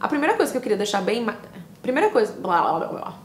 [0.00, 1.26] A primeira coisa que eu queria deixar bem.
[1.82, 2.32] Primeira coisa.
[2.34, 3.18] Blá, blá, blá, blá.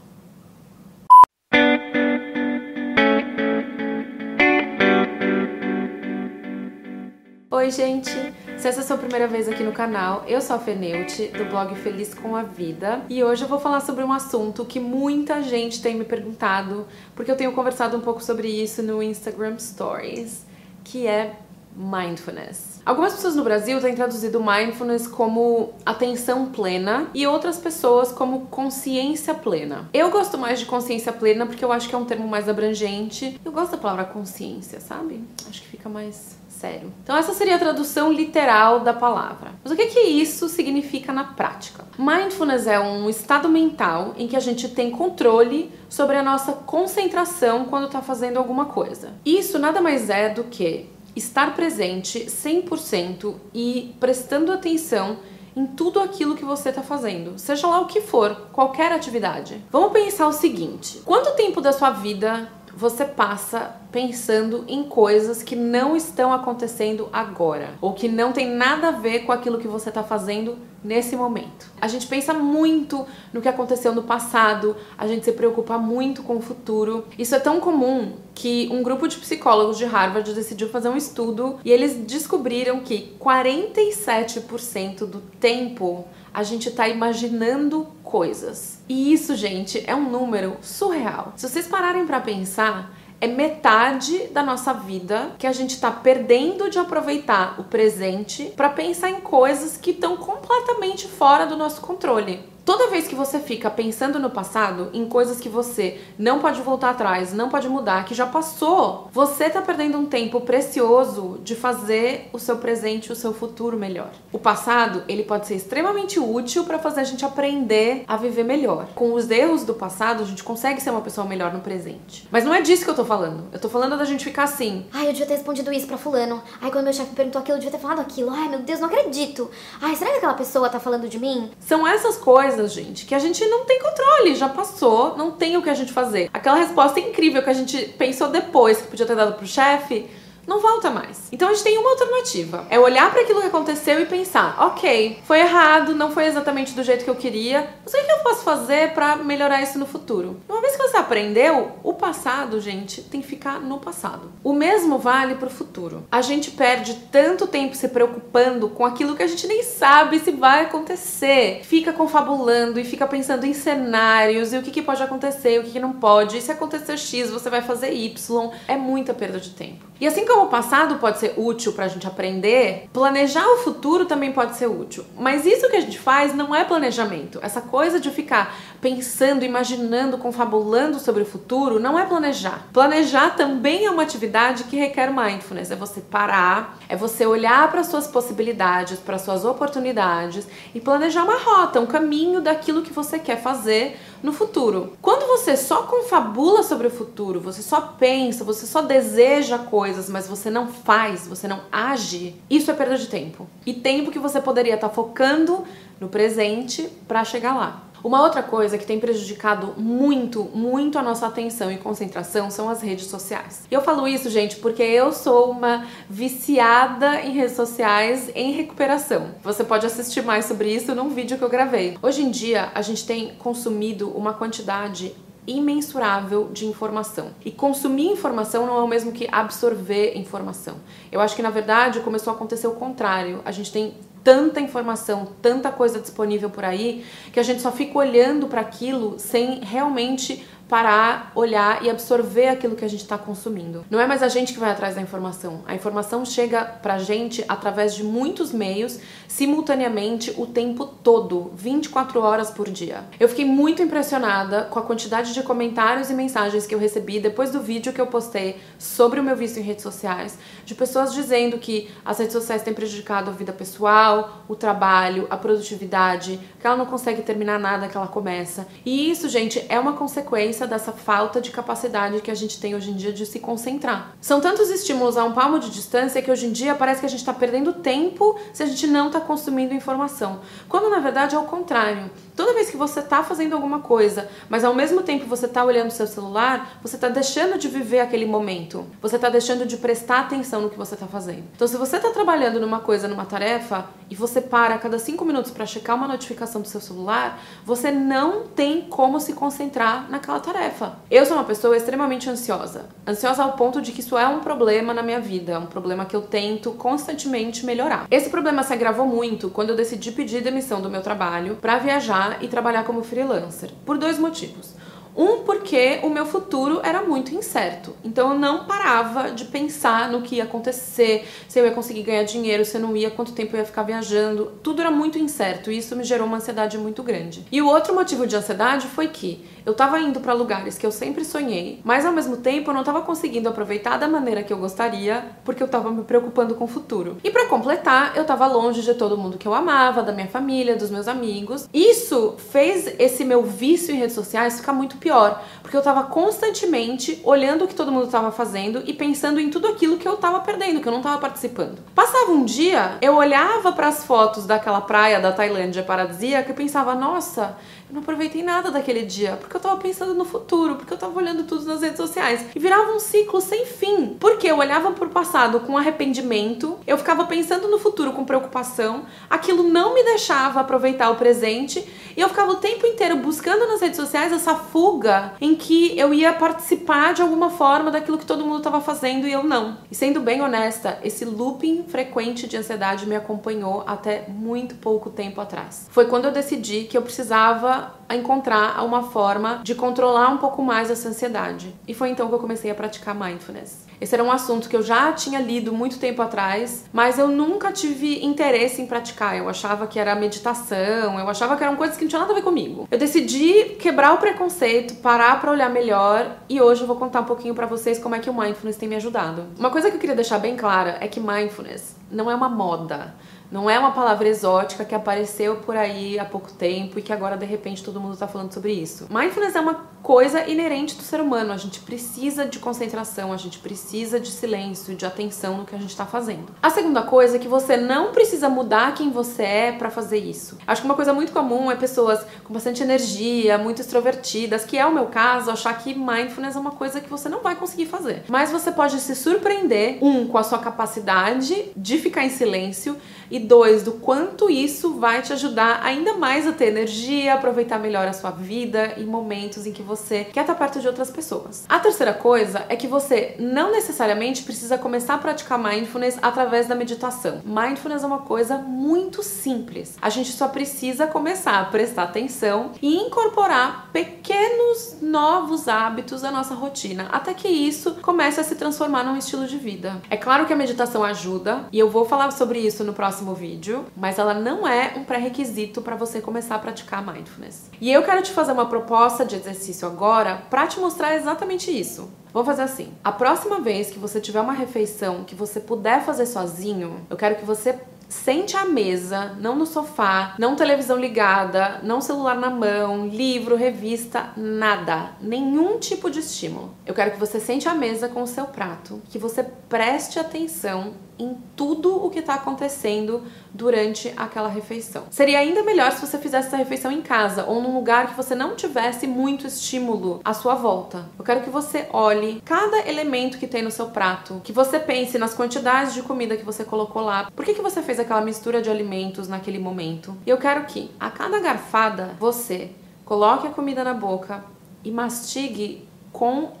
[7.52, 8.10] Oi, gente!
[8.58, 11.44] Se essa é a sua primeira vez aqui no canal, eu sou a Feneute, do
[11.44, 15.42] blog Feliz com a Vida, e hoje eu vou falar sobre um assunto que muita
[15.42, 20.44] gente tem me perguntado, porque eu tenho conversado um pouco sobre isso no Instagram Stories,
[20.82, 21.36] que é
[21.76, 22.80] mindfulness.
[22.84, 29.34] Algumas pessoas no Brasil têm traduzido mindfulness como atenção plena e outras pessoas como consciência
[29.34, 29.88] plena.
[29.92, 33.40] Eu gosto mais de consciência plena porque eu acho que é um termo mais abrangente.
[33.44, 35.24] Eu gosto da palavra consciência, sabe?
[35.48, 36.92] Acho que fica mais sério.
[37.02, 39.52] Então essa seria a tradução literal da palavra.
[39.62, 41.84] Mas o que que isso significa na prática?
[41.98, 47.66] Mindfulness é um estado mental em que a gente tem controle sobre a nossa concentração
[47.66, 49.12] quando está fazendo alguma coisa.
[49.24, 55.18] Isso nada mais é do que estar presente 100% e prestando atenção
[55.56, 59.62] em tudo aquilo que você está fazendo, seja lá o que for, qualquer atividade.
[59.70, 65.54] Vamos pensar o seguinte: quanto tempo da sua vida você passa pensando em coisas que
[65.54, 69.88] não estão acontecendo agora ou que não tem nada a ver com aquilo que você
[69.88, 71.70] está fazendo nesse momento.
[71.80, 76.36] A gente pensa muito no que aconteceu no passado, a gente se preocupa muito com
[76.36, 77.06] o futuro.
[77.18, 81.58] Isso é tão comum que um grupo de psicólogos de Harvard decidiu fazer um estudo
[81.64, 88.80] e eles descobriram que 47% do tempo a gente está imaginando coisas.
[88.88, 91.32] E isso, gente, é um número surreal.
[91.36, 96.68] Se vocês pararem para pensar, é metade da nossa vida que a gente está perdendo
[96.68, 102.53] de aproveitar o presente para pensar em coisas que estão completamente fora do nosso controle.
[102.64, 106.90] Toda vez que você fica pensando no passado, em coisas que você não pode voltar
[106.90, 112.30] atrás, não pode mudar, que já passou, você tá perdendo um tempo precioso de fazer
[112.32, 114.08] o seu presente, o seu futuro melhor.
[114.32, 118.86] O passado, ele pode ser extremamente útil para fazer a gente aprender a viver melhor.
[118.94, 122.26] Com os erros do passado, a gente consegue ser uma pessoa melhor no presente.
[122.30, 123.44] Mas não é disso que eu tô falando.
[123.52, 124.86] Eu tô falando da gente ficar assim.
[124.90, 126.42] Ai, eu devia ter respondido isso pra fulano.
[126.62, 128.30] Ai, quando meu chefe perguntou aquilo, eu devia ter falado aquilo.
[128.30, 129.50] Ai, meu Deus, não acredito.
[129.82, 131.50] Ai, será que aquela pessoa tá falando de mim?
[131.60, 135.56] São essas coisas coisas, gente, que a gente não tem controle, já passou, não tem
[135.56, 136.30] o que a gente fazer.
[136.32, 140.06] Aquela resposta incrível que a gente pensou depois que podia ter dado pro chefe,
[140.46, 141.28] não volta mais.
[141.32, 142.66] Então a gente tem uma alternativa.
[142.70, 146.82] É olhar para aquilo que aconteceu e pensar, ok, foi errado, não foi exatamente do
[146.82, 150.40] jeito que eu queria, mas o que eu posso fazer para melhorar isso no futuro?
[150.48, 154.32] Uma vez que você aprendeu, o passado, gente, tem que ficar no passado.
[154.42, 156.06] O mesmo vale para o futuro.
[156.10, 160.30] A gente perde tanto tempo se preocupando com aquilo que a gente nem sabe se
[160.30, 161.60] vai acontecer.
[161.64, 165.72] Fica confabulando e fica pensando em cenários e o que, que pode acontecer, o que,
[165.72, 166.38] que não pode.
[166.38, 168.50] E se acontecer X, você vai fazer Y.
[168.68, 169.84] É muita perda de tempo.
[170.00, 174.04] E assim como o passado pode ser útil para a gente aprender, planejar o futuro
[174.04, 175.04] também pode ser útil.
[175.18, 177.38] Mas isso que a gente faz não é planejamento.
[177.42, 182.66] Essa coisa de ficar pensando, imaginando, confabulando sobre o futuro não é planejar.
[182.72, 185.70] Planejar também é uma atividade que requer mindfulness.
[185.70, 191.38] É você parar, é você olhar para suas possibilidades, para suas oportunidades e planejar uma
[191.38, 194.94] rota, um caminho daquilo que você quer fazer no futuro.
[195.02, 200.26] Quando você só confabula sobre o futuro, você só pensa, você só deseja coisas, mas
[200.26, 203.46] você não faz, você não age, isso é perda de tempo.
[203.66, 205.62] E tempo que você poderia estar tá focando
[206.00, 207.82] no presente para chegar lá.
[208.04, 212.82] Uma outra coisa que tem prejudicado muito, muito a nossa atenção e concentração são as
[212.82, 213.64] redes sociais.
[213.70, 219.28] E eu falo isso, gente, porque eu sou uma viciada em redes sociais em recuperação.
[219.42, 221.96] Você pode assistir mais sobre isso num vídeo que eu gravei.
[222.02, 225.14] Hoje em dia, a gente tem consumido uma quantidade
[225.46, 227.30] imensurável de informação.
[227.42, 230.76] E consumir informação não é o mesmo que absorver informação.
[231.10, 233.40] Eu acho que na verdade começou a acontecer o contrário.
[233.46, 237.98] A gente tem tanta informação, tanta coisa disponível por aí, que a gente só fica
[237.98, 243.84] olhando para aquilo sem realmente parar, olhar e absorver aquilo que a gente está consumindo.
[243.90, 245.62] Não é mais a gente que vai atrás da informação.
[245.66, 248.98] A informação chega pra gente através de muitos meios,
[249.28, 253.04] simultaneamente, o tempo todo, 24 horas por dia.
[253.20, 257.50] Eu fiquei muito impressionada com a quantidade de comentários e mensagens que eu recebi depois
[257.50, 261.58] do vídeo que eu postei sobre o meu vício em redes sociais, de pessoas dizendo
[261.58, 266.76] que as redes sociais têm prejudicado a vida pessoal, o trabalho, a produtividade, que ela
[266.76, 268.66] não consegue terminar nada que ela começa.
[268.84, 272.74] E isso, gente, é uma consequência consequência dessa falta de capacidade que a gente tem
[272.74, 274.14] hoje em dia de se concentrar.
[274.20, 277.08] São tantos estímulos a um palmo de distância que hoje em dia parece que a
[277.08, 280.40] gente está perdendo tempo se a gente não está consumindo informação.
[280.68, 282.10] Quando na verdade é o contrário.
[282.36, 285.88] Toda vez que você tá fazendo alguma coisa, mas ao mesmo tempo você tá olhando
[285.88, 288.84] o seu celular, você tá deixando de viver aquele momento.
[289.00, 291.44] Você tá deixando de prestar atenção no que você tá fazendo.
[291.54, 295.24] Então, se você tá trabalhando numa coisa, numa tarefa, e você para a cada cinco
[295.24, 300.40] minutos para checar uma notificação do seu celular, você não tem como se concentrar naquela
[300.40, 300.96] tarefa.
[301.08, 302.86] Eu sou uma pessoa extremamente ansiosa.
[303.06, 306.16] Ansiosa ao ponto de que isso é um problema na minha vida, um problema que
[306.16, 308.06] eu tento constantemente melhorar.
[308.10, 312.23] Esse problema se agravou muito quando eu decidi pedir demissão do meu trabalho para viajar
[312.40, 314.74] e trabalhar como freelancer, por dois motivos.
[315.16, 317.94] Um, porque o meu futuro era muito incerto.
[318.04, 322.24] Então eu não parava de pensar no que ia acontecer, se eu ia conseguir ganhar
[322.24, 324.52] dinheiro, se eu não ia, quanto tempo eu ia ficar viajando.
[324.62, 327.46] Tudo era muito incerto e isso me gerou uma ansiedade muito grande.
[327.50, 330.92] E o outro motivo de ansiedade foi que eu tava indo para lugares que eu
[330.92, 334.58] sempre sonhei, mas ao mesmo tempo eu não tava conseguindo aproveitar da maneira que eu
[334.58, 337.16] gostaria, porque eu tava me preocupando com o futuro.
[337.24, 340.76] E para completar, eu tava longe de todo mundo que eu amava, da minha família,
[340.76, 341.68] dos meus amigos.
[341.72, 347.20] Isso fez esse meu vício em redes sociais ficar muito pior, porque eu tava constantemente
[347.22, 350.40] olhando o que todo mundo tava fazendo e pensando em tudo aquilo que eu tava
[350.40, 351.78] perdendo, que eu não tava participando.
[351.94, 356.94] Passava um dia, eu olhava para as fotos daquela praia da Tailândia paradisíaca e pensava:
[356.94, 357.54] "Nossa,
[357.88, 361.18] eu não aproveitei nada daquele dia, porque eu tava pensando no futuro, porque eu tava
[361.18, 362.46] olhando tudo nas redes sociais.
[362.54, 364.16] E virava um ciclo sem fim.
[364.18, 369.62] Porque eu olhava pro passado com arrependimento, eu ficava pensando no futuro com preocupação, aquilo
[369.62, 371.86] não me deixava aproveitar o presente,
[372.16, 376.14] e eu ficava o tempo inteiro buscando nas redes sociais essa fuga em que eu
[376.14, 379.78] ia participar de alguma forma daquilo que todo mundo tava fazendo e eu não.
[379.90, 385.40] E sendo bem honesta, esse looping frequente de ansiedade me acompanhou até muito pouco tempo
[385.40, 385.86] atrás.
[385.90, 390.62] Foi quando eu decidi que eu precisava a encontrar uma forma de controlar um pouco
[390.62, 391.74] mais essa ansiedade.
[391.86, 393.84] E foi então que eu comecei a praticar mindfulness.
[394.00, 397.72] Esse era um assunto que eu já tinha lido muito tempo atrás, mas eu nunca
[397.72, 399.36] tive interesse em praticar.
[399.36, 402.36] Eu achava que era meditação, eu achava que eram coisas que não tinham nada a
[402.36, 402.86] ver comigo.
[402.90, 407.24] Eu decidi quebrar o preconceito, parar para olhar melhor e hoje eu vou contar um
[407.24, 409.46] pouquinho para vocês como é que o mindfulness tem me ajudado.
[409.58, 413.14] Uma coisa que eu queria deixar bem clara é que mindfulness não é uma moda.
[413.54, 417.36] Não é uma palavra exótica que apareceu por aí há pouco tempo e que agora
[417.36, 419.06] de repente todo mundo está falando sobre isso.
[419.08, 421.52] Mindfulness é uma coisa inerente do ser humano.
[421.52, 425.78] A gente precisa de concentração, a gente precisa de silêncio, de atenção no que a
[425.78, 426.46] gente está fazendo.
[426.60, 430.58] A segunda coisa é que você não precisa mudar quem você é para fazer isso.
[430.66, 434.84] Acho que uma coisa muito comum é pessoas com bastante energia, muito extrovertidas, que é
[434.84, 438.24] o meu caso, achar que mindfulness é uma coisa que você não vai conseguir fazer.
[438.28, 442.96] Mas você pode se surpreender, um, com a sua capacidade de ficar em silêncio
[443.30, 448.06] e dois, do quanto isso vai te ajudar ainda mais a ter energia, aproveitar melhor
[448.08, 451.64] a sua vida e momentos em que você quer estar perto de outras pessoas.
[451.68, 456.74] A terceira coisa é que você não necessariamente precisa começar a praticar mindfulness através da
[456.74, 457.42] meditação.
[457.44, 459.96] Mindfulness é uma coisa muito simples.
[460.00, 466.54] A gente só precisa começar a prestar atenção e incorporar pequenos novos hábitos à nossa
[466.54, 470.00] rotina, até que isso comece a se transformar num estilo de vida.
[470.10, 473.84] É claro que a meditação ajuda e eu vou falar sobre isso no próximo vídeo,
[473.96, 477.70] mas ela não é um pré-requisito para você começar a praticar mindfulness.
[477.80, 482.10] E eu quero te fazer uma proposta de exercício agora para te mostrar exatamente isso.
[482.32, 482.92] Vou fazer assim.
[483.04, 487.36] A próxima vez que você tiver uma refeição que você puder fazer sozinho, eu quero
[487.36, 487.78] que você
[488.14, 494.30] sente à mesa, não no sofá, não televisão ligada, não celular na mão, livro, revista,
[494.36, 496.74] nada, nenhum tipo de estímulo.
[496.86, 500.94] Eu quero que você sente à mesa com o seu prato, que você preste atenção
[501.18, 503.22] em tudo o que está acontecendo
[503.52, 505.04] durante aquela refeição.
[505.10, 508.34] Seria ainda melhor se você fizesse essa refeição em casa ou num lugar que você
[508.34, 511.08] não tivesse muito estímulo à sua volta.
[511.18, 515.18] Eu quero que você olhe cada elemento que tem no seu prato, que você pense
[515.18, 517.30] nas quantidades de comida que você colocou lá.
[517.34, 520.16] Por que, que você fez aquela mistura de alimentos naquele momento?
[520.26, 522.70] E eu quero que a cada garfada você
[523.04, 524.44] coloque a comida na boca
[524.84, 526.52] e mastigue com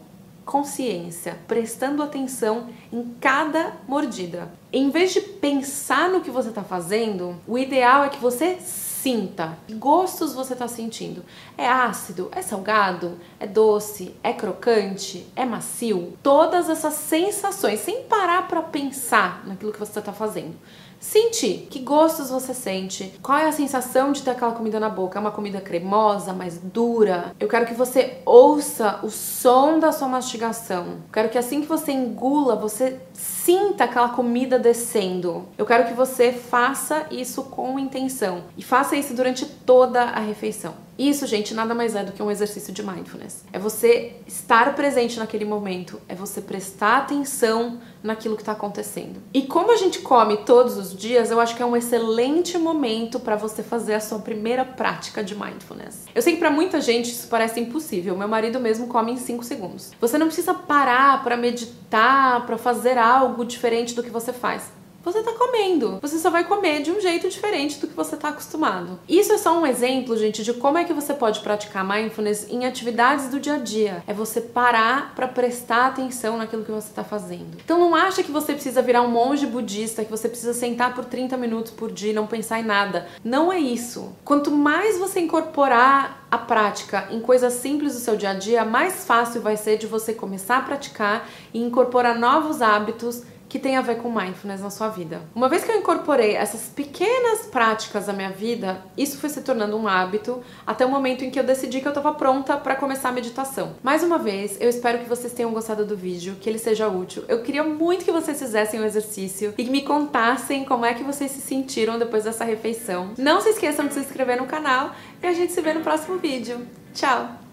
[0.44, 4.52] consciência, prestando atenção em cada mordida.
[4.72, 8.58] Em vez de pensar no que você está fazendo, o ideal é que você
[9.04, 11.24] sinta que gostos você está sentindo.
[11.58, 12.30] É ácido?
[12.32, 13.18] É salgado?
[13.38, 14.14] É doce?
[14.22, 15.26] É crocante?
[15.36, 16.14] É macio?
[16.22, 20.54] Todas essas sensações, sem parar para pensar naquilo que você está fazendo.
[21.04, 25.18] Sentir que gostos você sente, qual é a sensação de ter aquela comida na boca?
[25.18, 27.36] É uma comida cremosa, mais dura?
[27.38, 30.86] Eu quero que você ouça o som da sua mastigação.
[30.86, 35.44] Eu quero que assim que você engula, você sinta aquela comida descendo.
[35.58, 40.83] Eu quero que você faça isso com intenção e faça isso durante toda a refeição.
[40.98, 43.44] Isso, gente, nada mais é do que um exercício de mindfulness.
[43.52, 49.20] É você estar presente naquele momento, é você prestar atenção naquilo que está acontecendo.
[49.32, 53.18] E como a gente come todos os dias, eu acho que é um excelente momento
[53.18, 56.04] para você fazer a sua primeira prática de mindfulness.
[56.14, 58.16] Eu sei que para muita gente isso parece impossível.
[58.16, 59.92] Meu marido mesmo come em 5 segundos.
[60.00, 64.70] Você não precisa parar para meditar, para fazer algo diferente do que você faz
[65.04, 65.98] você tá comendo.
[66.00, 68.98] Você só vai comer de um jeito diferente do que você tá acostumado.
[69.08, 72.64] Isso é só um exemplo, gente, de como é que você pode praticar mindfulness em
[72.64, 74.02] atividades do dia a dia.
[74.06, 77.58] É você parar para prestar atenção naquilo que você tá fazendo.
[77.62, 81.04] Então não acha que você precisa virar um monge budista, que você precisa sentar por
[81.04, 83.06] 30 minutos por dia e não pensar em nada.
[83.22, 84.12] Não é isso.
[84.24, 89.04] Quanto mais você incorporar a prática em coisas simples do seu dia a dia, mais
[89.04, 93.22] fácil vai ser de você começar a praticar e incorporar novos hábitos
[93.54, 95.22] que tem a ver com mindfulness na sua vida.
[95.32, 99.76] Uma vez que eu incorporei essas pequenas práticas à minha vida, isso foi se tornando
[99.76, 103.10] um hábito até o momento em que eu decidi que eu estava pronta para começar
[103.10, 103.76] a meditação.
[103.80, 107.22] Mais uma vez, eu espero que vocês tenham gostado do vídeo, que ele seja útil.
[107.28, 111.30] Eu queria muito que vocês fizessem o exercício e me contassem como é que vocês
[111.30, 113.12] se sentiram depois dessa refeição.
[113.16, 114.90] Não se esqueçam de se inscrever no canal
[115.22, 116.66] e a gente se vê no próximo vídeo.
[116.92, 117.43] Tchau!